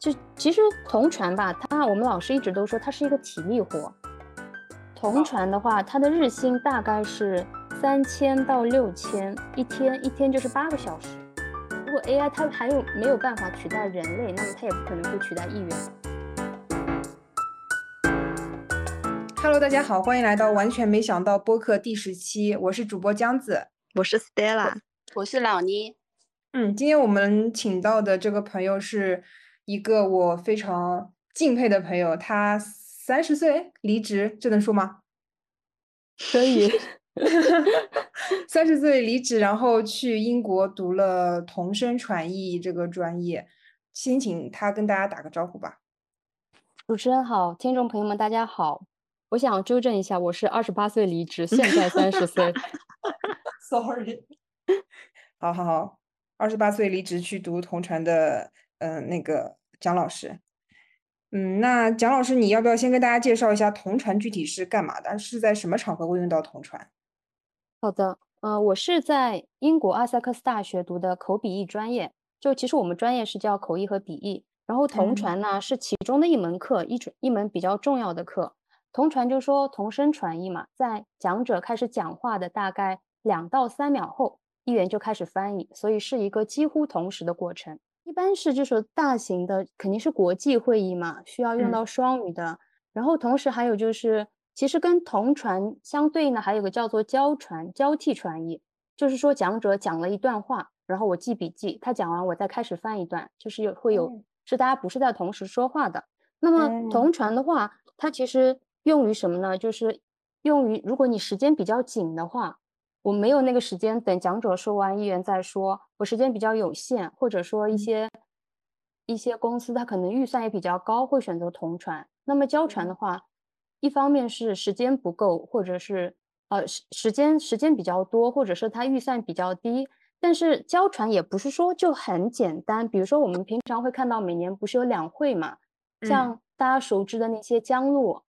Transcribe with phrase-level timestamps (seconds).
[0.00, 3.92] 就其实同传吧，它我们老师一直都说它是一个体力活。
[4.94, 7.44] 同传的话，它的日薪大概是
[7.80, 11.08] 三千到六千一天，一天就是八个小时。
[11.84, 15.68] 如果 AI 它还有没有办法取代人类，那么它也不可能会取代议员。
[19.42, 23.66] Hello，大家好，欢迎来到完全没想到播客第十期，我是主播江子。
[23.96, 24.74] 我是 Stella，
[25.16, 25.96] 我是老倪。
[26.52, 29.24] 嗯，今天我们请到的这个朋友是
[29.68, 35.02] 一个我非常敬佩的朋友，他三十岁离职，这能说吗？
[36.32, 36.70] 可以，
[38.48, 43.46] 三十岁离职，然后去英国读了同声传译这个专业，
[43.92, 45.80] 先请他跟大家打个招呼吧。
[46.86, 48.86] 主持人好，听众朋友们大家好。
[49.28, 52.54] 我想纠正一下，我是二十八岁离职，现在三十岁。
[53.68, 54.24] Sorry，
[55.36, 55.98] 好好好，
[56.38, 60.40] 二十八岁离职去读同传的，嗯、那个蒋老师。
[61.30, 65.18] 嗯，那蒋老师，你要不要先跟大家介绍一下同传具体是干嘛的？
[65.18, 66.88] 是在什么场合会用到同传？
[67.82, 78.54] 好的，呃，我是在英国阿塞克斯大学读的口笔译专业，就其实我们专业是叫口译和笔译，然后同嗯传呢是其中的一门课，一种一门比较重要的课。
[78.90, 87.78] 同传就说同声传译嘛，在讲者开始讲话的大概两到三秒后，译员就开始翻译，所以是一个几乎同时的过程。
[88.08, 91.70] 一般是就是大型的肯定是国际会议嘛，需要用嗯。
[91.70, 92.58] 到双语的，
[92.94, 98.62] 然后同时还有就是，其实跟同传相对应的还有个叫做交传、交替传译，
[98.96, 106.04] 就是说讲者讲了一段话，然后我记笔记，他讲完我再开始翻一段，就是有会有哦是大家不是在同时说话的。
[106.40, 109.58] 那么哦同传的话，它其实用于什么呢？
[109.58, 110.00] 就是
[110.40, 112.58] 用于如果你时间比较紧的话，
[113.08, 118.10] 我没有那个时间等讲者说完，议员再说，我时间比较有限，或者说一嗯些
[119.06, 122.06] 一些公司它可能预算也比较高，会选择同传。
[122.26, 123.22] 那么交传的话，
[123.80, 126.16] 一方面是时间不够，或者是
[126.50, 129.88] 呃时时间时间比较多，或者是它预算比较低。
[130.20, 135.56] 但是交传也不是说就很简单，比如说我们平常会看到每年不是有两会嘛，
[136.00, 138.20] 嗯像大家熟知的那些江路，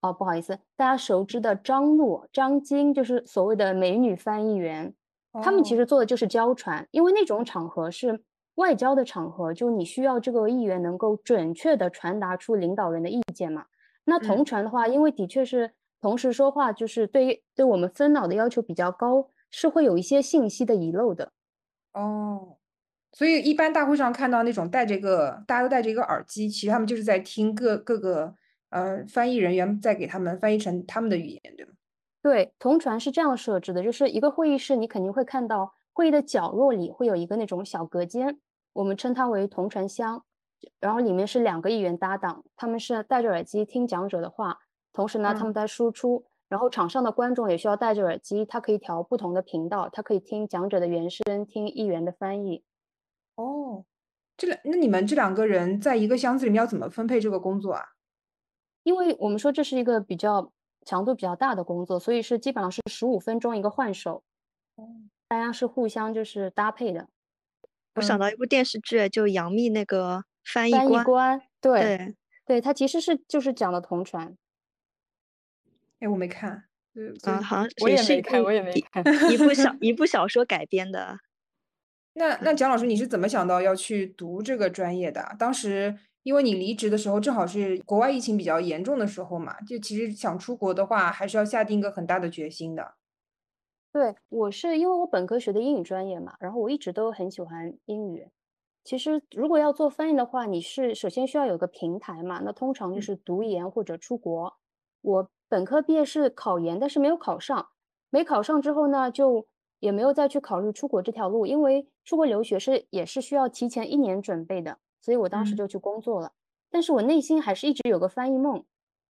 [0.00, 4.94] 哦不好意思，大家熟知的张璐、张晶，就是所谓的美女翻译员，
[5.42, 8.22] 他们其哦实做的就是交传，因为那种场合是
[8.54, 13.66] 外交的场合，就你需要这个议员能够准确的传达出领导人的意见嘛。
[14.04, 21.32] 那嗯同传的话，因为的确是同时说话，就是对于对我们分脑的要求比较高，是会有一些信息的遗漏的。
[21.92, 22.56] 哦，
[23.12, 28.34] 所以一般大会上看到那种戴着一个大家都戴着一个耳机，其实他们就是在听各各个
[28.70, 31.72] 呃翻译人员再给他们翻译成他们的语言，对吗？
[32.22, 38.38] 对，同传是这样设置的，就是一个会议室，你肯定会看到会议的角落里会有一个那种小隔间，
[38.72, 40.24] 我们称它为同传箱，
[40.80, 44.58] 然后里面是两个议员搭档，他们是戴着耳机听讲者的话，
[44.92, 52.62] 同时呢，他们嗯在输出，然后场上的观众也需要戴着耳机，他可以调不同的频道，他可以听讲者的原声，听议员的翻译。
[53.36, 53.86] 哦，
[54.36, 57.82] 这两那你们这两个人在一个箱子里面要怎么分配这个工作啊？
[58.82, 60.52] 因为我们说这是一个比较
[60.84, 64.22] 强度比较大的工作，所以是基本上是十五分钟一个换手，
[65.28, 67.02] 大家是互相就是搭配的。
[67.02, 67.08] 嗯
[67.96, 72.14] 我想到一部电视剧，就杨幂那个翻译翻译官，对对，
[72.46, 74.36] 对，它其实是就是讲的同传，
[75.98, 79.04] 哎，我没看，嗯，好像我也没看，我也没看。
[79.32, 81.18] 一部小 一部小说改编的。
[82.12, 85.34] 那那蒋老师，你是怎么想到要去读这个专业的啊？
[85.36, 92.94] 当时因为你离职的时候正好是国外疫情比较严重的时候嘛，就其实想出国的话，还是要下定一个很大的决心的。
[93.92, 98.28] 对，我是因为我本科学的英语专业嘛，然后我一直都很喜欢英语。
[98.84, 104.56] 其实如果要做翻译的话，你是首先需要有个平台嘛，那通常就嗯是读研或者出国。
[105.02, 107.68] 我本科毕业是考研，但是没有考上。
[108.10, 109.46] 没考上之后呢，就
[109.80, 116.32] 也没有再去考虑出国这条路，因为出国留学是也是需要提前一年准备的，所以我当时嗯就去工作了。
[116.70, 118.64] 但是我内心还是一直有个翻译梦，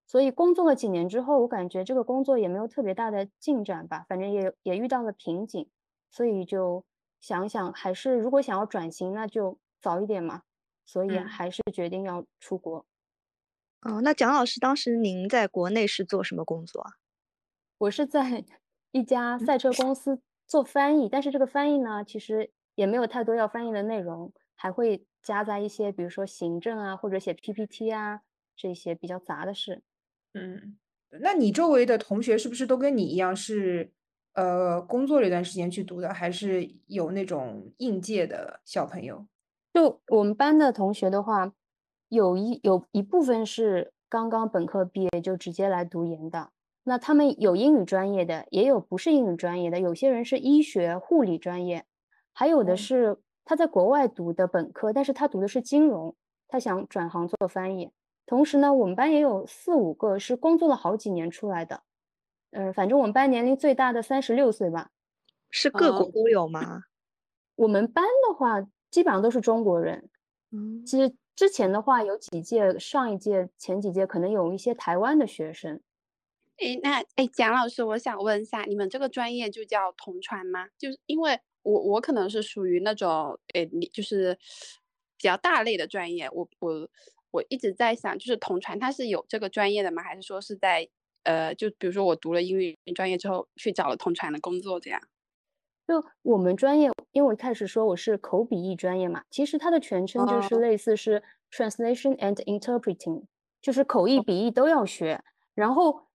[0.07, 5.69] 所以工作了几年之后，我感觉这个工作也没有特别大的进展吧，反正也也遇到了瓶颈，
[6.11, 6.85] 所以就
[7.21, 10.43] 想想，还是如果想要转型，那就早一点嘛，
[10.87, 12.87] 所以嗯还是决定要出国。
[13.83, 16.93] 哦，那蒋老师当时您在国内是做什么工作啊？
[17.79, 18.45] 我是在
[18.93, 28.21] 一家赛车公司做翻译，但是这个翻译呢，其实也没有太多要翻译的内容，还会夹杂一些，比如说行政啊，或者写 PPT 啊
[28.57, 29.83] 这些比较杂的事。
[30.35, 30.79] 嗯，
[31.21, 33.93] 那你周围的同学是不是都跟你一样是
[34.35, 39.27] 呃工作了一段时间去读的，还是有那种应届的小朋友？
[39.73, 41.53] 就我们班的同学的话，
[42.09, 46.51] 有一有一部分是刚刚本科毕业就直接来读研的，
[46.85, 51.85] 那他们有英语专业的，也有不是英语专业的，有些人是医学护理专业，
[52.33, 53.19] 还有的是
[53.51, 56.15] 他在国外读的本科，但是他读的是金融，
[56.47, 57.91] 他想转行做翻译。
[58.25, 61.83] 同时呢，我们班也有四五个是工作了好几年出来的，
[62.53, 64.93] 嗯，反正我们班年龄最大的三十六岁吧。
[65.51, 66.85] 是各国都有吗？
[67.57, 70.09] 我们班的话，基本上都是中国人。
[70.53, 75.81] 嗯，其实之前的话，有几届，上一届、前几届可能有一些台湾的学生。
[76.59, 80.69] 诶，那诶，蒋老师，我想问一下，你们这个专业就叫同传吗？
[80.79, 84.35] 就是因为我我可能是属于那种诶，你就是
[85.17, 86.89] 比较大类的专业，我我。
[87.33, 90.03] 我一直在想，就是同传它是有这个专业的吗？
[90.03, 90.89] 还是说是在
[91.23, 95.01] 呃，就比如说我读了英语专业之后去找了同传的工作这样？
[95.87, 103.25] 就我们专业，因为我一开始说我是口笔译专业嘛，其实它的全称就是类似是 translation and interpreting，
[103.61, 105.23] 就是口译、笔译都要学。
[105.55, 106.09] 然后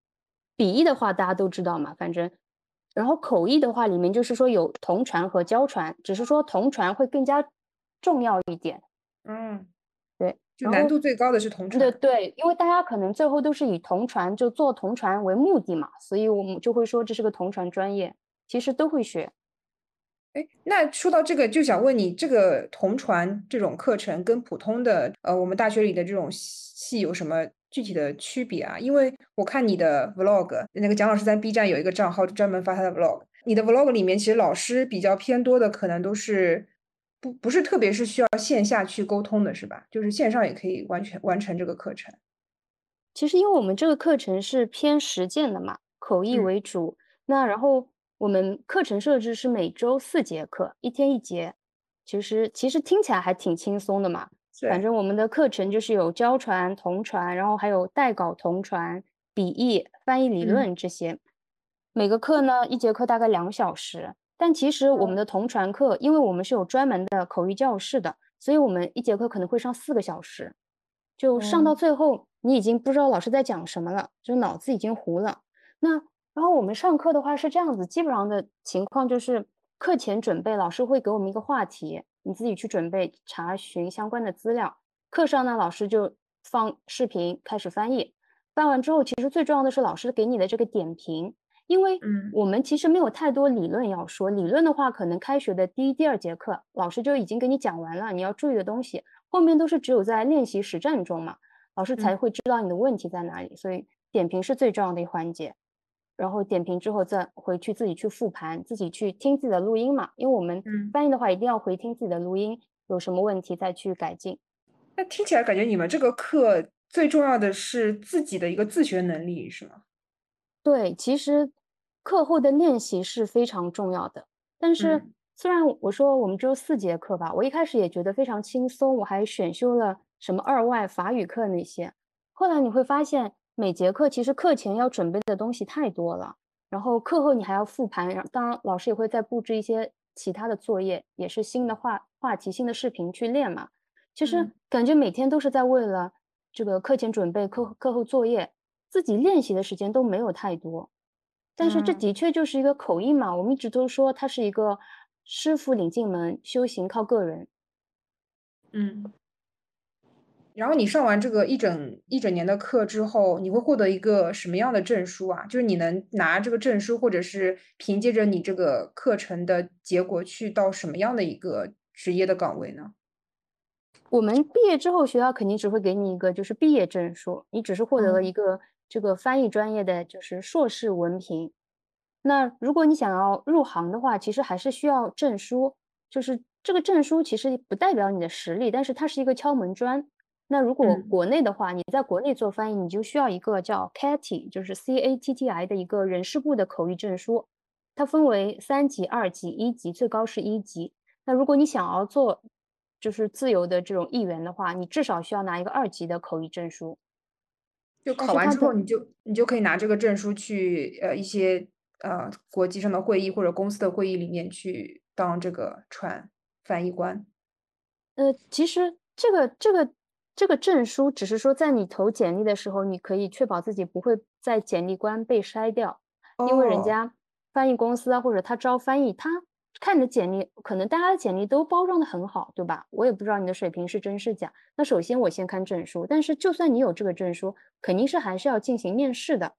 [0.56, 2.32] 笔译的话大家都知道嘛，反正，
[2.96, 7.48] 然后口译的话里面就是说有同传和交传，只是说同传会更加
[8.02, 8.82] 重要一点。
[9.26, 9.68] 嗯。
[10.58, 18.16] 就难度最高的是同传，对对，因为大家可能最后都是以同传就做同传为目的嘛，所以我们就会说这是个同传专业，
[18.48, 19.34] 其实都会学。
[20.32, 27.46] 哎，那说到这个，就想问你，这个同传这种课程跟普通的呃我们大学里的这种系有什么
[27.76, 28.80] 具体的区别啊？
[28.80, 36.70] 因为我看你的 vlog，那个蒋老师在 B 站有一个账号专门发他的 vlog，你的 vlog 里面其实老师比较偏多的可能都是。
[37.22, 39.88] 不不是特别是需要线下去沟通的是吧？
[39.90, 42.14] 就是线上也可以完全完成这个课程。
[43.16, 46.98] 其实因为我们这个课程是偏实践的嘛，口译为主。
[47.26, 47.90] 那然后
[48.20, 51.56] 我们课程设置是每周四节课，一天一节。
[52.06, 54.30] 其实其实听起来还挺轻松的嘛。
[54.62, 59.04] 反正我们的课程就是有教传、同传，然后还有代稿同传、
[59.34, 61.20] 笔译、翻译理论这些。
[61.92, 64.16] 每个课呢，一节课大概两小时。
[64.38, 70.54] 但其实我们的同传课，因为我们是有专门的口语教室的，所以我们一节课可能会上四个小时，
[71.18, 75.40] 就上到最后，你已经不知道老师在讲什么了，就脑子已经糊了。
[75.80, 75.92] 那
[76.34, 79.48] 然后我们上课的话是这样子，基本上的情况就是
[79.78, 84.78] 课前准备，老师会给我们一个话题，你自己去准备查询相关的资料。
[85.12, 88.16] 课上呢，老师就放视频开始翻译，
[88.56, 91.36] 翻完之后，其实最重要的是老师给你的这个点评。
[91.68, 92.00] 因为
[92.34, 101.38] 我们其实没有太多理论要说，理论的话，可能开学的第一、第二节课老师就已经给你讲完了，你要注意的东西，后面都是只有在练习实战中嘛，
[101.76, 103.56] 老师才会知道你的问题在哪里。
[103.56, 105.56] 所以点评是最重要的一环节，
[106.16, 110.64] 然后点评之后再回去自己去复盘，自己去听自己的录音嘛，因为我们
[110.94, 114.40] 翻译的话一定要回听自己的录音，有什么问题再去改进。
[114.96, 119.84] 那听起来感觉你们这个课最重要的是自己的一个自学能力，是吗？
[120.64, 121.52] 对，其实
[122.02, 124.26] 课后的练习是非常重要的。
[124.58, 125.04] 但是
[125.36, 131.94] 虽然我说我们只有四节课吧，我一开始也觉得非常轻松，我还选修了什么二外法语课那些。
[132.32, 136.36] 后来你会发现，每节课其实课前要准备的东西太多了，
[136.70, 143.70] 然后课后你还要复盘，然当然老师也会再布置一些其他的作业，也是新的话话题、新的视频去练嘛。
[144.14, 146.14] 其实感觉每天都是在为了
[146.54, 148.52] 这个课前准备、课课后作业。
[148.88, 150.90] 自己练习的时间都没有太多，
[151.54, 153.36] 但是这的确就是一个口译嘛。
[153.36, 154.80] 我们一直都说它是一个
[155.26, 157.50] 师傅领进门，修行靠个人。
[158.72, 159.12] 嗯。
[160.56, 165.46] 然后你上完这个一整一整年的课之后，你会获得一个什么样的证书啊？
[165.46, 172.94] 就是你能拿这个证书，或者是凭借着你这个课程的结果去到什么样的一个职业的岗位呢？
[174.10, 178.62] 我们毕业之后，学校肯定只会给你一个就是毕业证书，你只是获得了一个。
[178.88, 181.52] 这个翻译专业的就是硕士文凭。
[182.22, 185.76] 那如果你想要入行的话，其实还是需要证书。
[186.08, 190.08] 就是这个证书其实不代表你的实力，但是它是一个敲门砖。
[190.48, 197.48] 那如果国内的话，你在国内做翻译，你就需要一个叫 CATI，就是 C A T T I 的一个人事部的口译证书。
[197.96, 200.94] 它分为三级、二级、一级，最高是一级。
[201.26, 202.44] 那如果你想要做
[203.00, 207.00] 就是自由的这种译员的话，你至少需要拿一个二级的口译证书。
[208.04, 211.68] 就考完之后，你就你就可以拿这个证书去呃一些
[212.02, 216.30] 呃国际上的会议或者公司的会议里面去当这个传
[216.64, 217.26] 翻译官。
[218.14, 219.92] 呃，其实这个这个
[220.36, 226.02] 这个证书只是说在你投简历的时候，你可以确保自己不会在简历关被筛掉，
[226.50, 227.14] 因为人家
[227.54, 229.30] 翻译公司啊或者他招翻译，他
[229.80, 232.86] 看你的简历，可能大家的简历都包装的很好，对吧？
[232.90, 234.52] 我也不知道你的水平是真是假。
[234.76, 239.54] 那首先我先看证书，但是就算你有这个证书，肯定是还是要进行面试的。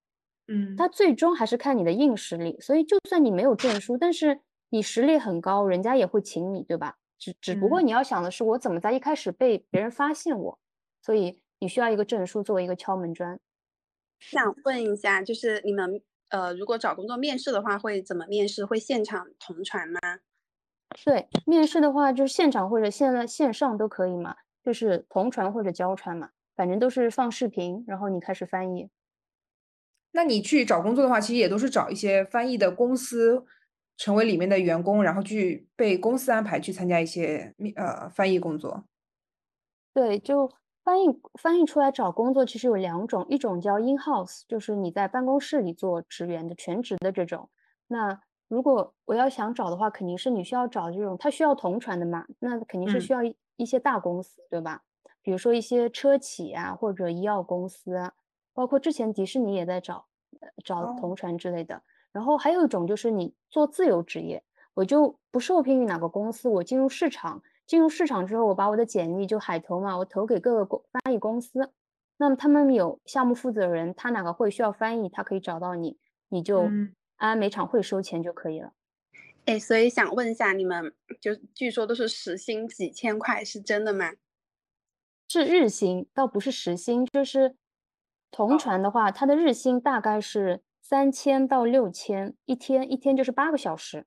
[0.48, 2.60] 嗯，他最终还是看你的硬实力。
[2.60, 6.96] 所以就算你没有证书，但是你实力很高，人家也会请你，对吧？
[7.18, 10.58] 只只不过嗯你要想的是，我怎么在一开始被别人发现我？
[11.06, 13.38] 所以你需要一个证书作为一个敲门砖。
[14.18, 18.64] 想问一下，就是你们呃，如果找工作面试的话，会怎么面试？
[18.64, 20.00] 会现场同传吗？
[21.04, 24.34] 对，面试的话就是现场或者现在线上都可以嘛，
[24.64, 28.90] 就是同传或者交传嘛，反正都是放视频，然后你开始翻译。
[30.10, 33.46] 那你去找工作的话，其实也都是找一些翻译的公司，
[33.96, 38.84] 成为里面的员工，然后去被公司安排去参加一些面呃翻译工作。
[39.94, 40.50] 对，就
[40.86, 47.50] 翻译翻译出来找工作其实有两种，一种叫 in house，就是你在办公室里做职员的全职的这种。
[47.88, 54.84] 那如果我要想找的话，肯定是你需要找这种，它需要同传的嘛，那肯定是嗯需要一一些大公司，对吧？
[55.22, 58.12] 比如说一些车企啊，或者医药公司啊，
[58.54, 60.06] 包括之前迪士尼也在找
[60.38, 61.82] 呃找哦同传之类的。
[62.12, 71.72] 然后还有一种就是你做自由职业，我就不受聘于哪个公司，我进入市场，进入市场之后，我把我的简历就海投嘛，我投给各个公翻译公司，
[72.16, 78.72] 那么他们有项目负责人，他哪个会需要翻译，他可以找到你，你就嗯按每场会收钱就可以了。
[79.46, 84.12] 哎，所以想问一下，你们就据说都是时薪几千块，是真的吗？
[85.28, 87.56] 是日薪，倒不是时薪，就是
[88.30, 94.06] 同传的话，它的日薪大概是三千到六千一天，一天就是八个小时。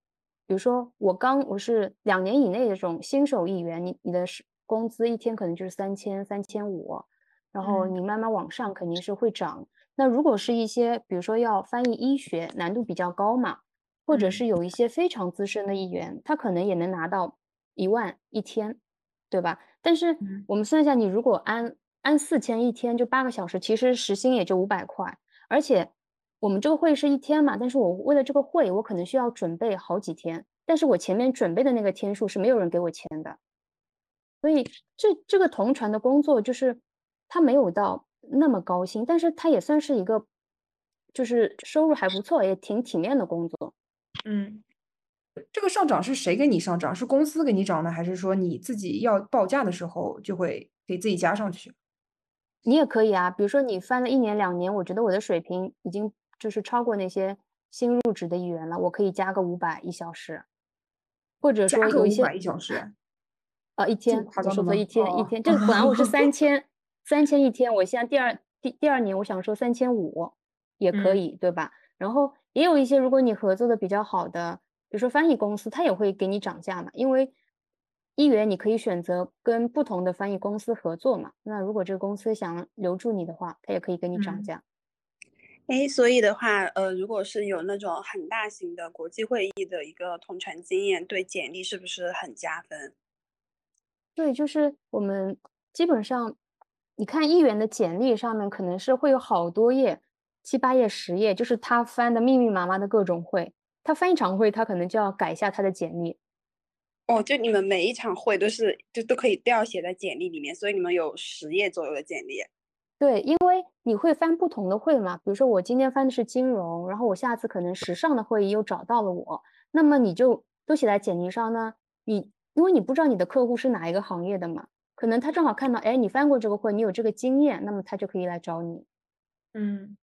[0.50, 4.26] 比如说我刚我是两年以内的这种新手艺员，你你的
[4.66, 7.04] 工资一天可能就是三千三千五，
[7.52, 9.68] 然后嗯你慢慢往上肯定是会涨。
[9.94, 13.60] 那如果是一些比如说要翻译医学，难度比较高嘛，
[14.08, 17.38] 或者嗯是有一些非常资深的议员，他可能也能拿到
[17.76, 18.80] 一万一天，
[19.30, 19.60] 对吧？
[19.84, 25.16] 但是嗯我们算一下，你如果按按四千一天，就八个小时，其实时薪也就五百块。
[25.48, 25.92] 而且
[26.40, 33.38] 我们这个会是一天嘛，但是我为了这个会，我可能需要准备好几天，但是我前面准备的那个天数是没有人给我签的。
[34.42, 34.64] 所以
[34.96, 36.80] 这这个同传的工作，就是
[37.28, 40.26] 他没有到那么高薪，但是他也算是一个，
[41.14, 43.74] 就是收入还不错，也挺体面的工作。
[44.24, 44.64] 嗯，
[45.52, 46.96] 这个上涨是谁给你上涨？
[46.96, 51.74] 是公司给你涨呢，还是说你自己要报价的时候就会给自己加上去？
[52.64, 57.38] 你也可以啊，比如说你翻了一年两年，我觉得我的水平已经就是超过那些
[57.70, 60.46] 新入职的议员了，我可以加个五百一小时，
[61.42, 62.24] 或者说有一些
[63.76, 65.22] 呃一天，夸张说错一天一？
[65.22, 66.66] 哦天，这个本来我是三千
[67.06, 70.34] 三千一天，我现在第二第第二年我想说三千五
[70.78, 71.18] 也可嗯。
[71.18, 71.72] 以，对吧？
[71.98, 77.34] 然后也有一些如果你合作的比较好的，比如说翻译公司，他也会给你涨价嘛，因为
[78.16, 84.44] 议员你可以选择跟不同的翻译公司合作嘛，那如果这个公司想留住你的话，他也可以给你涨嗯。
[84.44, 84.64] 价。
[85.70, 92.96] 哎，所以的话，呃，如果是有那种很大型的国际会议的一个同传经验，对简历是不是很加分？
[94.16, 95.38] 对，就是我们
[95.72, 96.36] 基本上，
[96.96, 100.02] 你看议员的简历上面可能是会有好多页，
[100.42, 106.18] 七八页、十页，就是他翻的密密麻麻的各种会，他翻一场会，他可能就要改一下他的简历。
[107.06, 112.42] 哦，就你们每一场会都是就都可以都要写在简历里面，所以你们有十页左右的简历。
[113.00, 119.42] 对，因为你会翻不同的会嘛，比如说我今天翻的是金融，然后我下次可能时尚的会议又找到了我，
[119.72, 121.76] 那么你就都写在简历上呢。
[122.04, 128.86] 你因为你不知道你的客户是哪一个行业的嘛，可能他正好看到，哎，你翻过这个会，你有这个经验，那么他就可以来找你。
[129.54, 129.96] 嗯，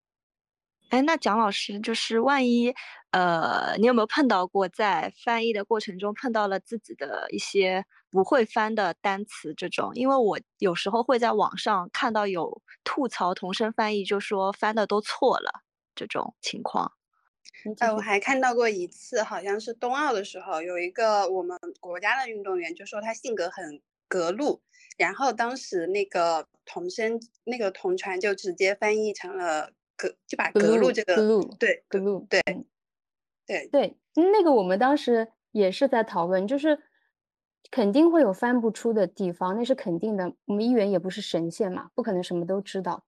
[0.91, 2.73] 哎，那蒋老师，就是万一，
[3.11, 9.91] 呃，你有没有碰到过在翻译的过程中碰到了自己的一些不会翻的单词这种？
[9.95, 15.51] 因为我有时候会在网上看到有吐槽同声翻译，就说翻的都错了
[15.97, 16.93] 这种情况。
[17.81, 24.63] 呃，我还看到过一次，好像是冬奥的时候，有一个我们国家的运动员就说他性格很格路，
[24.97, 32.65] 然后当时那个同声那个同传就直接翻译成了格，就把格路这个 glue 对 glue 对嗯
[33.47, 36.79] 对对，那个我们当时也是在讨论，就是
[37.71, 40.33] 肯定会有翻不出的地方，那是肯定的。
[40.47, 43.05] 我们议员也不是神仙嘛，不可能什么都知道。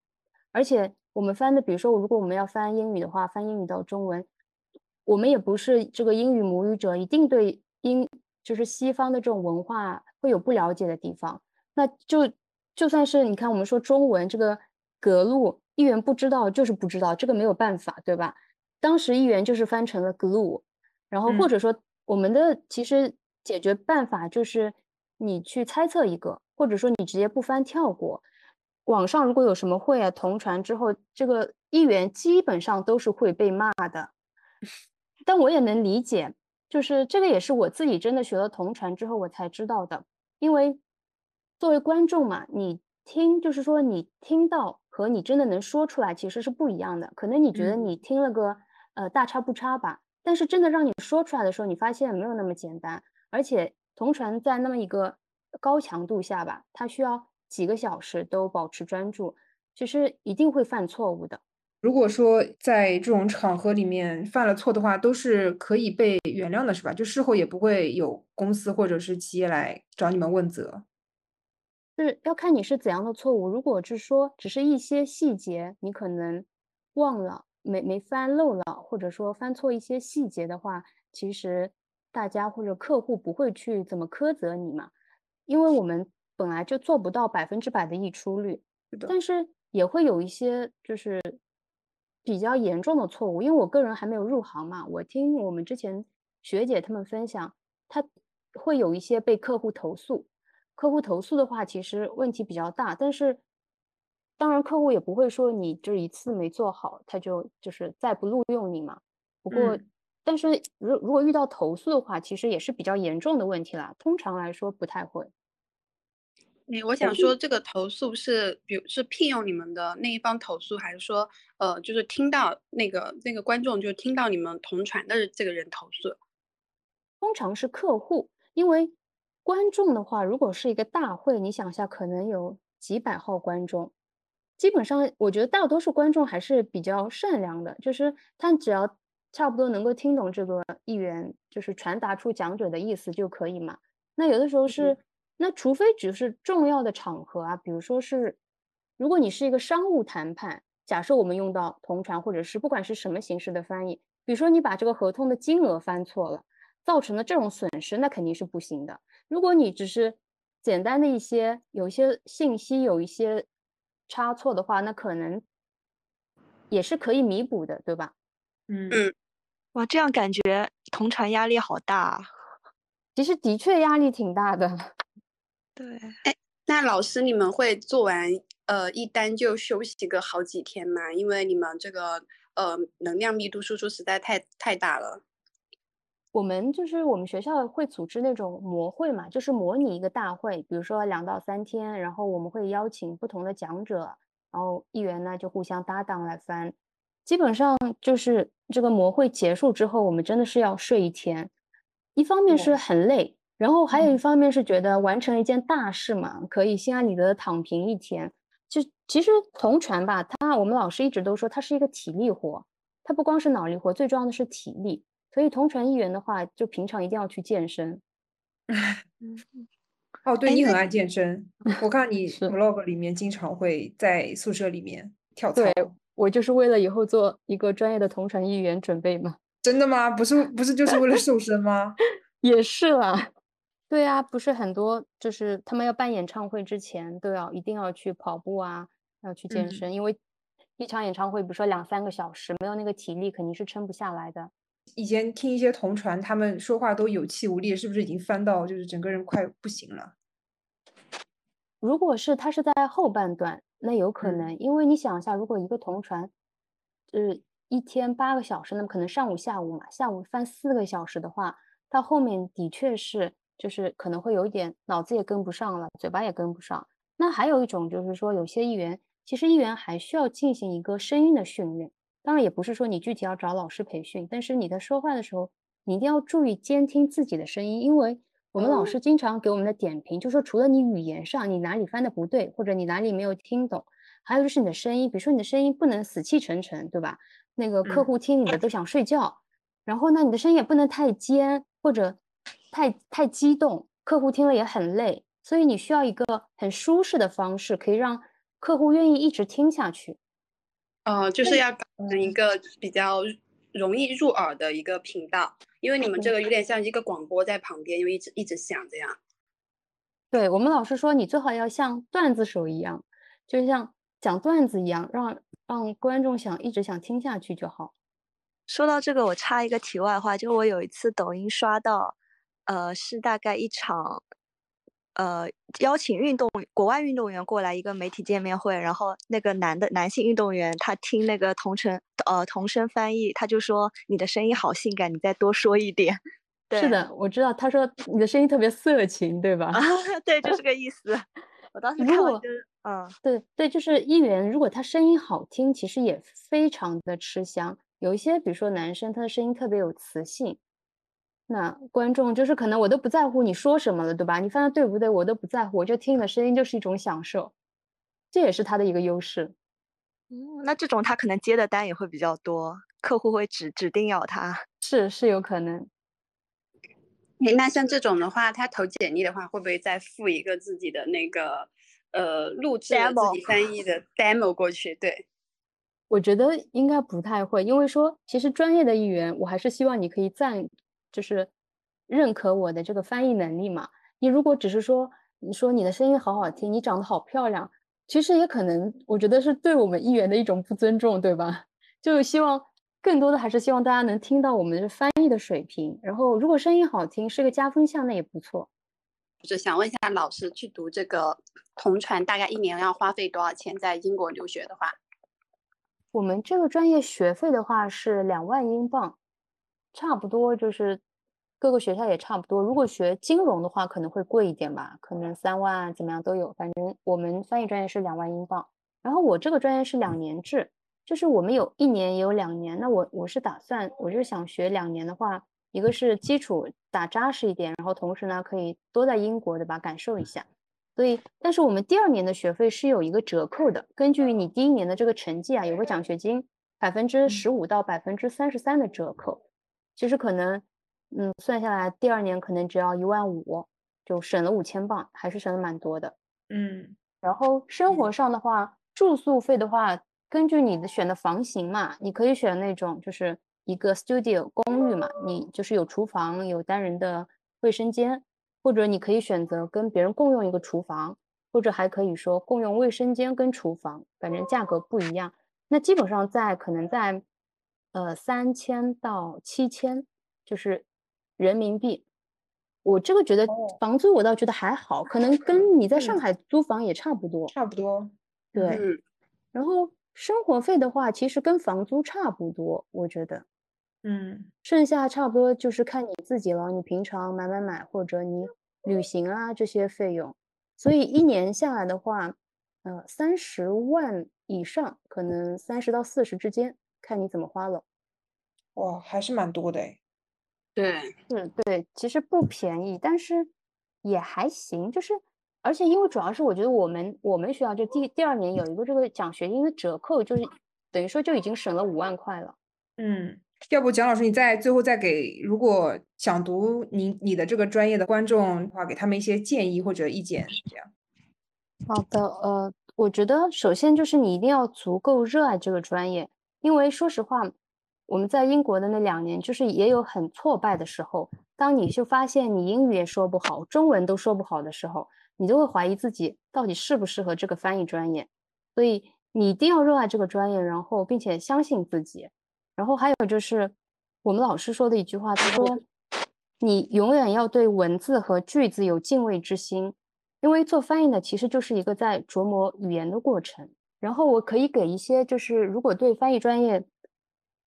[0.52, 4.26] 而且我们翻的，比如说，如果我们要翻英语的话，翻英语到中文，
[5.04, 8.08] 我们也不是这个英语母语者，一定对英
[8.44, 11.42] 就是西方的这种文化会有不了解的地方。
[11.74, 12.32] 那就
[12.76, 14.58] 就算是你看，我们说中文这个
[15.00, 18.34] 格路，议员不知道就是不知道，这个没有办法，对吧？
[18.80, 20.62] 当时议员就是翻成了 glue，
[21.08, 21.72] 然后或嗯者说
[22.04, 24.74] 我们的其实解决办法就是
[25.18, 28.24] 你去猜测一个，或者说你直接不翻跳过。
[28.86, 34.10] 网上如果有什么会啊同传之后，这个议员基本上都是会被骂的。
[35.24, 36.34] 但我也能理解，
[36.68, 40.04] 就是这个也是我自己真的学了同传之后我才知道的。
[40.40, 40.80] 因为
[41.56, 47.10] 作为观众嘛，你听就是说你听到和你真的能说出来其实是不一样的。
[47.16, 48.58] 可能你觉得你听了个
[48.92, 50.02] 呃大差不差吧。
[50.22, 55.16] 但是真的让你说出来的时候，你发现没有那么简单，而且同传在那么一个
[55.58, 59.34] 高强度下吧，它需要几个小时都保持专注，
[59.74, 61.40] 其实一定会犯错误的。
[61.80, 66.92] 如果说在这种场合里面犯了错的话，都是可以被原谅的，是吧？
[66.92, 70.82] 就事后也不会有公司或者是企业来找你们问责。
[72.04, 73.48] 是要看你是怎样的错误。
[73.48, 76.44] 如果是说只是一些细节，你可能
[76.94, 77.44] 忘了。
[77.62, 81.70] 没没翻漏了，或者说翻错一些细节的话，其实
[82.10, 84.90] 大家或者客户不会去怎么苛责你嘛，
[85.44, 88.62] 因为我们本来就做不到百分之百的溢出率，
[89.00, 91.20] 但是也会有一些就是
[92.22, 93.42] 比较严重的错误。
[93.42, 96.06] 因为我个人还没有入行嘛，我听我们之前
[96.40, 97.52] 学姐他们分享，
[97.86, 98.02] 他
[98.54, 100.26] 会有一些被客户投诉，
[100.78, 103.40] 客户投诉的话，其实问题比较大，但是。
[104.40, 109.00] 当然，客户也不会说你这一次没做好，他就就是再不录用你嘛。
[109.42, 109.76] 不过，
[110.22, 113.96] 但是如如果遇到投诉的话，其实也是比较严重的问题啦。
[113.98, 115.28] 通常来说不太会。
[116.72, 126.10] 哎，我想说，这个投诉是，比如是聘用你们的那一方投诉，还是说，呃，就是听到那个那个观众就听到你们同传的这个人投诉？
[127.18, 128.92] 通常是客户，因为
[129.48, 133.90] 观众的话，如果是一个大会，你想一下，可能有几百号观众。
[134.58, 138.94] 基本上，我觉得大多数观众还是比较善良的，就是他只要
[139.32, 143.78] 差不多能够听懂这个议员，就是传达出讲者的意思就可以嘛。
[144.16, 144.98] 那有的时候是，
[145.38, 148.36] 那除非只是重要的场合啊，比如说是，
[148.98, 156.44] 如果你是一个商务谈判，假设我们用到同传或者是不管是什么形式的翻译，比如说你把这个合同的金额翻错了，
[156.84, 159.00] 造成的这种损失，那肯定是不行的。
[159.28, 160.18] 如果你只是
[160.62, 163.46] 简单的一些有一些信息，有一些。
[164.10, 165.42] 差错的话，那可能
[166.70, 168.14] 也是可以弥补的，对吧？
[168.68, 169.14] 嗯嗯，
[169.72, 171.94] 哇，这样感觉同传压力好大。
[171.98, 172.20] 啊
[173.14, 174.94] 其实的确压力挺大的。
[175.74, 176.34] 对，哎，
[176.68, 178.30] 那老师你们会做完
[178.64, 181.12] 呃一单就休息个好几天吗？
[181.12, 185.22] 因为你们这个呃能量密度输出实在太太大了。
[186.38, 194.16] 我们就是我们学校会组织那种模会嘛，就是模拟一个大会，比如说两到三天，然后我们会邀请不同的讲者，
[194.52, 196.72] 然后议员呢就互相搭档来翻。
[197.24, 201.50] 基本上就是这个模会结束之后，我们真的是要睡一天，
[202.14, 208.32] 一方面是很累，然后还有一方面是觉得完成一件大事嘛，可以心安理得的躺平一天。
[208.68, 212.64] 就其实同传吧，他我们老师一直都说它是一个体力活，
[213.02, 215.02] 它不光是脑力活，最重要的是体力。
[215.32, 218.00] 所以同传议员的话，就平常一定要去健身。
[220.24, 221.48] 哦，对你很爱健身，
[221.82, 225.62] 我看你 vlog 里面经常会在宿舍里面跳操。
[225.62, 225.72] 对
[226.14, 229.36] 我就是为了以后做一个专业的同传议员准备嘛。
[229.62, 230.10] 真的吗？
[230.10, 231.94] 不是不是就是为了瘦身吗？
[232.40, 233.30] 也是啦。
[233.88, 238.88] 对啊，不是很多，就是他们要办演唱会之前都要一定要去跑步啊，
[239.22, 240.18] 要去健身，因为
[240.76, 244.50] 一场演唱会，比如说两三个小时，没有那个体力肯定是撑不下来的。
[244.96, 250.14] 以前听一些同传，他们说话都有气无力，是不是已经翻到就是整个人快不行了？
[251.80, 256.30] 如果是他是在后半段，那有可能，因为你想一下，如果一个同传，
[257.06, 261.56] 就是一天八个小时，那么可能上午、下午嘛，下午翻四个小时的话，
[261.88, 266.86] 到后面的确是就是可能会有一点脑子也跟不上了，嘴巴也跟不上。
[267.16, 271.90] 那还有一种就是说，有些议员其实议员还需要进行一个声音的训练。
[272.22, 275.50] 当然也不是说你具体要找老师培训，但是你在说话的时候，
[275.84, 278.20] 你一定要注意监听自己的声音，因为
[278.52, 283.84] 我们老师经常给我们的点评，就说除了你语言上你哪里翻的不对，或者你哪里没有听懂，
[284.22, 287.18] 还有就是你的声音，比如说你的声音不能死气沉沉，对吧？
[287.54, 289.38] 那个客户听你的都想睡觉，
[289.84, 292.18] 然后呢，你的声音也不能太尖或者
[292.70, 296.24] 太太激动，客户听了也很累，所以你需要一个
[296.56, 298.20] 很舒适的方式，可以让
[298.60, 300.18] 客户愿意一直听下去。
[301.08, 301.78] 哦，就是要搞
[302.10, 303.22] 成一个比较
[303.72, 309.18] 容易入耳的一个频道，因为你们这个有点像一个广播在旁边，又一直一直响这样。
[310.30, 313.02] 对我们老师说，你最好要像段子手一样，
[313.46, 317.94] 就像讲段子一样，让让观众想一直想听下去就好。
[318.66, 322.16] 说到这个，我插一个题外话，就我有一次抖音刷到，
[322.66, 324.22] 呃，是大概一场，
[325.18, 325.48] 呃，
[325.80, 336.16] 邀请运动国外运动员过来一个媒体见面会，然后那个男的男性运动员他听那个同城呃同声翻译，他就说你的声音好性感，你再多说一点。
[336.70, 339.72] 对是的，我知道，他说你的声音特别色情，对吧？
[340.24, 341.18] 对，就是个意思。
[341.72, 342.48] 我当时看完就，
[342.82, 347.76] 嗯，对对，就是议员，如果他声音好听，其实也非常的吃香。
[347.98, 350.58] 有一些，比如说男生，他的声音特别有磁性，
[351.50, 354.38] 那观众就是可能我都不在乎你说什么了，对吧？
[354.38, 357.54] 你翻的对不对，我都不在乎，我就听你的声音就是一种享受，
[358.30, 359.54] 这也是他的一个优势。
[360.28, 365.88] 嗯，那这种他可能接的单也会比较多，客户会指指定要他，是是有可能。
[367.40, 371.70] 哎，那像这种的话，他投简历的话，会不会再附一个自己的那个
[372.12, 374.94] 呃录制自己翻译的 demo 过去？
[374.94, 375.26] 对。
[376.08, 380.68] 我觉得应该不太会，因为说其实专业的议员，我还是希望你可以赞，
[381.12, 381.48] 就是
[382.06, 383.88] 认可我的这个翻译能力嘛。
[384.18, 387.70] 你如果只是说你说你的声音好好听，你长得好漂亮，
[388.06, 391.66] 其实也可能我觉得是对我们议员的一种不尊重，对吧？
[392.02, 392.60] 就希望
[393.00, 398.68] 更多的还是希望大家能听到我们的翻译的水平，然后如果声音好听是个加分项，那也不错。
[399.42, 401.38] 就想问一下老师，去读这个
[401.76, 403.76] 同传大概一年要花费多少钱？
[403.76, 404.92] 在英国留学的话？
[406.10, 409.16] 我们这个专业学费的话是两万英镑，
[409.98, 411.00] 差不多就是
[411.58, 412.62] 各个学校也差不多。
[412.62, 416.52] 如果学金融的话，可能会贵一点吧，可能三万怎么样都有。
[416.52, 418.64] 反正我们翻译专业是两万英镑。
[419.02, 420.70] 然后我这个专业是两年制，
[421.04, 422.78] 就是我们有一年也有两年。
[422.78, 430.46] 那我我是打算，我就想学两年的话，一个是基础打扎实一点，然后同时呢可以多在英国对吧感受一下。
[430.94, 436.46] 所以，但是我们第二年的学费是有一个折扣的，根据你第一年的这个成绩啊，有个奖学金，
[436.78, 439.42] 百分之十五到百分之三十三的折扣。
[439.98, 440.62] 其实可能，
[441.10, 443.66] 嗯，算下来第二年可能只要一万五，
[444.04, 446.14] 就省了五千镑，还是省了蛮多的。
[446.50, 457.26] 嗯，然后生活上的话，住宿费的话，根据你的选的房型嘛，你可以选那种就是一个 studio 公寓嘛，你就是有厨房，有单人的
[457.62, 458.22] 卫生间。
[458.60, 461.16] 或者你可以选择跟别人共用一个厨房，
[461.52, 465.32] 或者还可以说共用卫生间跟厨房，反正价格不一样。
[465.68, 467.22] 那基本上在可能在，
[468.04, 470.06] 呃三千到七千，
[470.44, 470.84] 就是
[471.36, 472.04] 人民币。
[472.84, 473.46] 我这个觉得
[473.80, 477.48] 房租我倒觉得还好，可能跟你在上海租房也差不多。
[477.48, 478.10] 差不多。
[478.52, 479.02] 对。
[479.50, 483.44] 然后生活费的话，其实跟房租差不多，我觉得。
[484.04, 486.70] 嗯，剩下差不多就是看你自己了。
[486.70, 488.46] 你平常买买买，或者你
[488.84, 490.34] 旅行啊这些费用，
[490.76, 492.36] 所以一年下来的话，
[492.84, 497.82] 呃，三十万以上，可能三十到四十之间，看你怎么花了。
[498.78, 499.98] 哇，还是蛮多的哎。
[500.74, 503.48] 对，是，对，其实不便宜，但是
[504.02, 504.90] 也还行。
[504.90, 505.12] 就是，
[505.62, 510.42] 而且因为主要是我觉得我们我们学校就第第二年有一个这个奖学金的折扣，就是
[510.90, 512.54] 等于说就已经省了五万块了。
[512.96, 513.40] 嗯。
[513.70, 520.86] 要不蒋老师，你再最后再给如果想读你你的这个专业的观众的话，给他们一些建议或者意见，这样。
[521.88, 526.28] 好的，呃，我觉得首先就是你一定要足够热爱这个专业，
[526.60, 527.50] 因为说实话，
[528.08, 531.30] 我们在英国的那两年，就是也有很挫败的时候。
[531.56, 538.26] 当你就发现你英语也说不好，中文都说不好的时候，你就会怀疑自己到底适不适合这个翻译专业。
[538.74, 542.30] 所以你一定要热爱这个专业，然后并且相信自己。
[542.74, 543.70] 然后还有就是，
[544.22, 545.78] 我们老师说的一句话，他说
[546.60, 549.92] ：“你永远要对文字和句子有敬畏之心，
[550.40, 553.68] 因为做翻译呢，其实就是一个在琢磨语言的过程。”
[554.00, 556.82] 然后我可以给一些，就是如果对翻译专业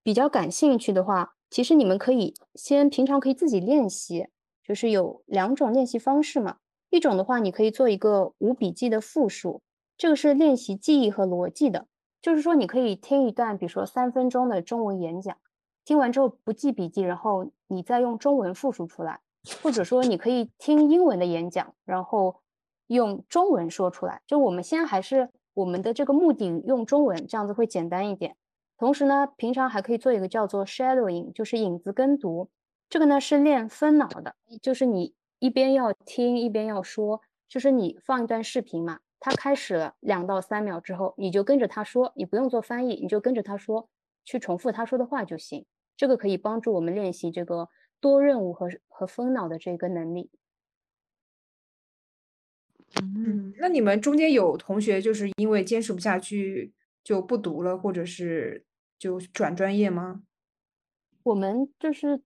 [0.04, 4.28] 比较感兴趣的话，其实你们可以先平常可以自己练习，
[4.64, 6.58] 就是有两种练习方式嘛。
[6.90, 9.62] 一种的话，你可以做一个无笔记的复述，
[9.98, 11.88] 这个是练习记忆和逻辑的。
[12.22, 15.38] 就是说，你可以听一段，比如说三分钟的中文演讲，
[15.86, 19.22] 听完之后不记笔记，然后你再用中文复述出来；
[19.64, 22.42] 或者说，你可以听英文的演讲，然后
[22.88, 24.22] 用中文说出来。
[24.28, 28.36] 就我们先还是我们的这个目的用中文，这样子会简单一点。
[28.82, 32.50] 同时呢，平常还可以做一个叫做 shadowing，就是影子跟读。
[32.90, 39.02] 这个呢是练分脑的，就是你一边要听一边要说，就是你放一段视频嘛。
[39.20, 43.88] 它开始了两到三秒之后，你就跟着他说，你不用做翻译，你就跟着他说，
[44.26, 45.68] 去重复他说的话就行。
[45.96, 50.32] 这个可以帮助我们练习这个多任务和和分脑的这个能力。
[53.00, 58.66] 嗯，那你们中间有同学就是因为坚持不下去就不读了，或者是
[59.02, 60.22] 就转专业吗？
[61.24, 62.22] 我们就是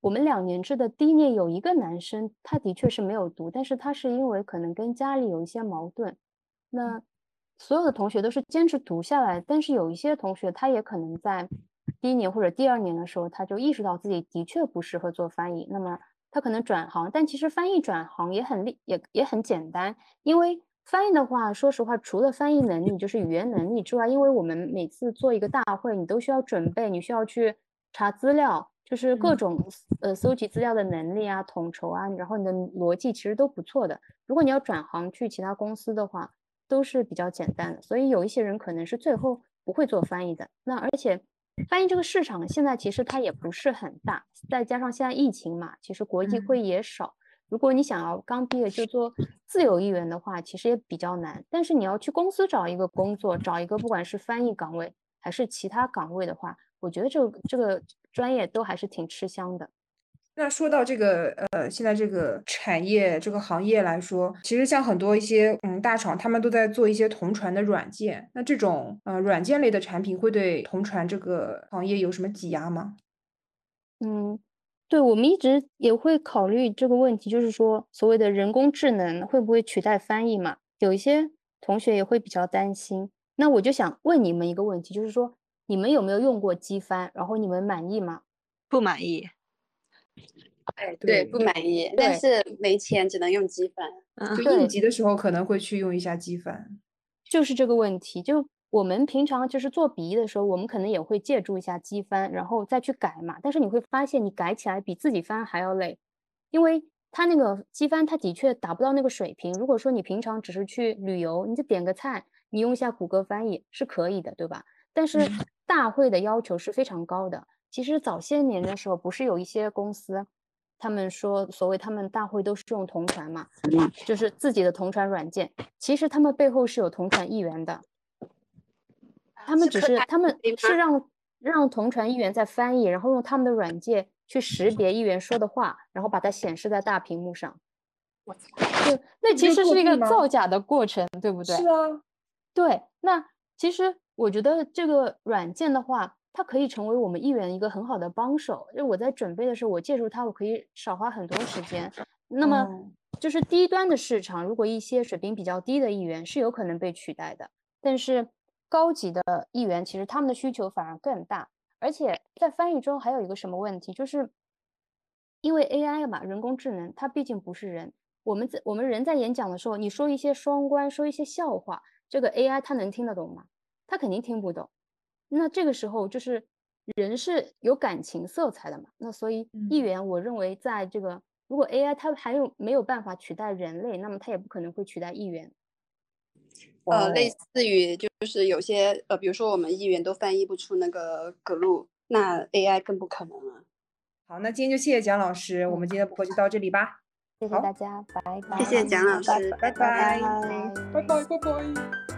[0.00, 6.16] 我们两年制的第一年有一个男生，他的确是没有读，但是他是因为可能跟家里有一些矛盾，
[6.70, 7.02] 那
[7.58, 11.46] 所有的同学都是坚持读下来，但是有一些同学他也可能在
[12.00, 15.98] 第一年或者第二年的时候，他就意识到自己的确不适合做翻译，那么
[16.30, 20.62] 他可能转行，但其实翻译转行也很厉也也很简单，因为。
[20.86, 27.56] 翻译的话，说实话，除了翻译能力，就是语言能力之外，因为我们每次做一个大会，你都需要准备，你需要去
[27.92, 29.58] 查资料，就是各种
[30.00, 34.00] 呃搜集资料的能力啊、统筹啊，然后你的逻辑其实都不错的。
[34.26, 36.30] 如果你要转行去其他公司的话，
[36.68, 37.82] 都是比较简单的。
[37.82, 40.48] 所以有一些人可能是最后不会做翻译的。
[40.62, 41.20] 那而且
[41.68, 47.14] 翻译这个市场现在其实它也不是很大，再加上现在疫情嘛，其实国际会也少。
[47.48, 49.12] 如果你想要刚毕业就做
[49.46, 51.44] 自由译员的话，其实也比较难。
[51.48, 57.82] 但是你要去公司找一个工作，找一个不管是翻译岗位还是其他岗位的话，我觉得这个这个
[58.12, 59.70] 专业都还是挺吃香的。
[60.38, 68.28] 那说到这个呃，现在这个产业这个行业来说，其实像很多一些嗯大厂，他们都在做一些同传的软件。
[68.34, 72.96] 那这种呃软件类的产品会对同传这个行业有什么挤压吗？
[74.00, 74.38] 嗯。
[74.88, 80.58] 对我们一直也会考虑这个问题，就是说所谓的人工智能会不会取代翻译嘛？
[80.78, 83.10] 有一些同学也会比较担心。
[83.34, 87.10] 那我就想问你们一个问题，就是说你们有没有用过机翻？
[87.14, 88.22] 然后你们满意吗？
[88.68, 89.28] 不满意。
[90.76, 91.92] 哎，对，不满意。
[91.96, 94.36] 但是没钱，只能用机翻。
[94.36, 96.78] 就应急的时候可能会去用一下机翻。
[97.28, 98.48] 就是这个问题，就。
[98.70, 103.38] 我们平常就是做笔译的时候，我们可能也会借助一下机翻，然后再去改嘛。
[103.42, 105.98] 但是你会发现，你改起来比自己翻还要累，
[106.50, 109.52] 因为它那个机翻，它的确达不到那个水平。
[109.54, 114.64] 如果说你平常只是去旅游，你就点个菜，你用一下谷歌翻译是可以的，对吧？
[114.92, 115.20] 但是
[115.66, 117.46] 大会的要求是非常高的。
[117.70, 120.26] 其实早些年的时候，不是有一些公司，
[120.78, 123.46] 他们说所谓他们大会都是用同传嘛，
[124.04, 127.80] 就是自己的同传软件，其实他们背后是有同传译员的。
[129.46, 137.58] 他们只是，他们是让让同传译员在翻译，然后用他们的软件去识别译员说的话，然后把它显示在大屏幕上。
[138.24, 138.48] 我操！
[138.84, 141.56] 就那其实是一个造假的过程，对不对？
[141.56, 142.02] 是啊。
[142.52, 143.24] 对，那
[143.56, 148.66] 其实我觉得这个软件的话，它可以成为我们译员一个很好的帮手。
[148.76, 151.92] 就我在准备的时候，我借助它，我可以少花很多时间。
[152.28, 158.28] 那么就是低端的市场，如果一些水平比较低的译员是有可能被取代的，但是。
[158.68, 161.48] 高级的议员其实他们的需求反而更大，
[161.78, 164.30] 而且在翻译中还有一个什么问题，就是
[165.40, 167.92] 因为 AI 嘛，人工智能它毕竟不是人。
[168.24, 173.44] 我们在我们人在演讲的时候，你说一些双关，说一些笑话，这个 AI 它能听得懂吗？
[173.86, 174.68] 它肯定听不懂。
[175.28, 176.48] 那这个时候就是
[176.96, 178.90] 人是有感情色彩的嘛。
[178.98, 185.52] 那所以议员，我认为在这个如果 AI 它还有没有办法取代人类，那么它也不可能会取代议员。
[186.86, 193.62] 呃，类似于就是有些呃，比如说我们译员都翻译不出那个格路，那 AI 更不可能了。
[194.28, 197.00] 好，那今天就谢谢蒋老师，我们今天的播客就到这里吧。
[197.38, 198.58] 谢谢大家，拜拜。
[198.58, 200.20] 谢谢蒋老师，拜拜，拜
[200.92, 202.15] 拜，拜拜。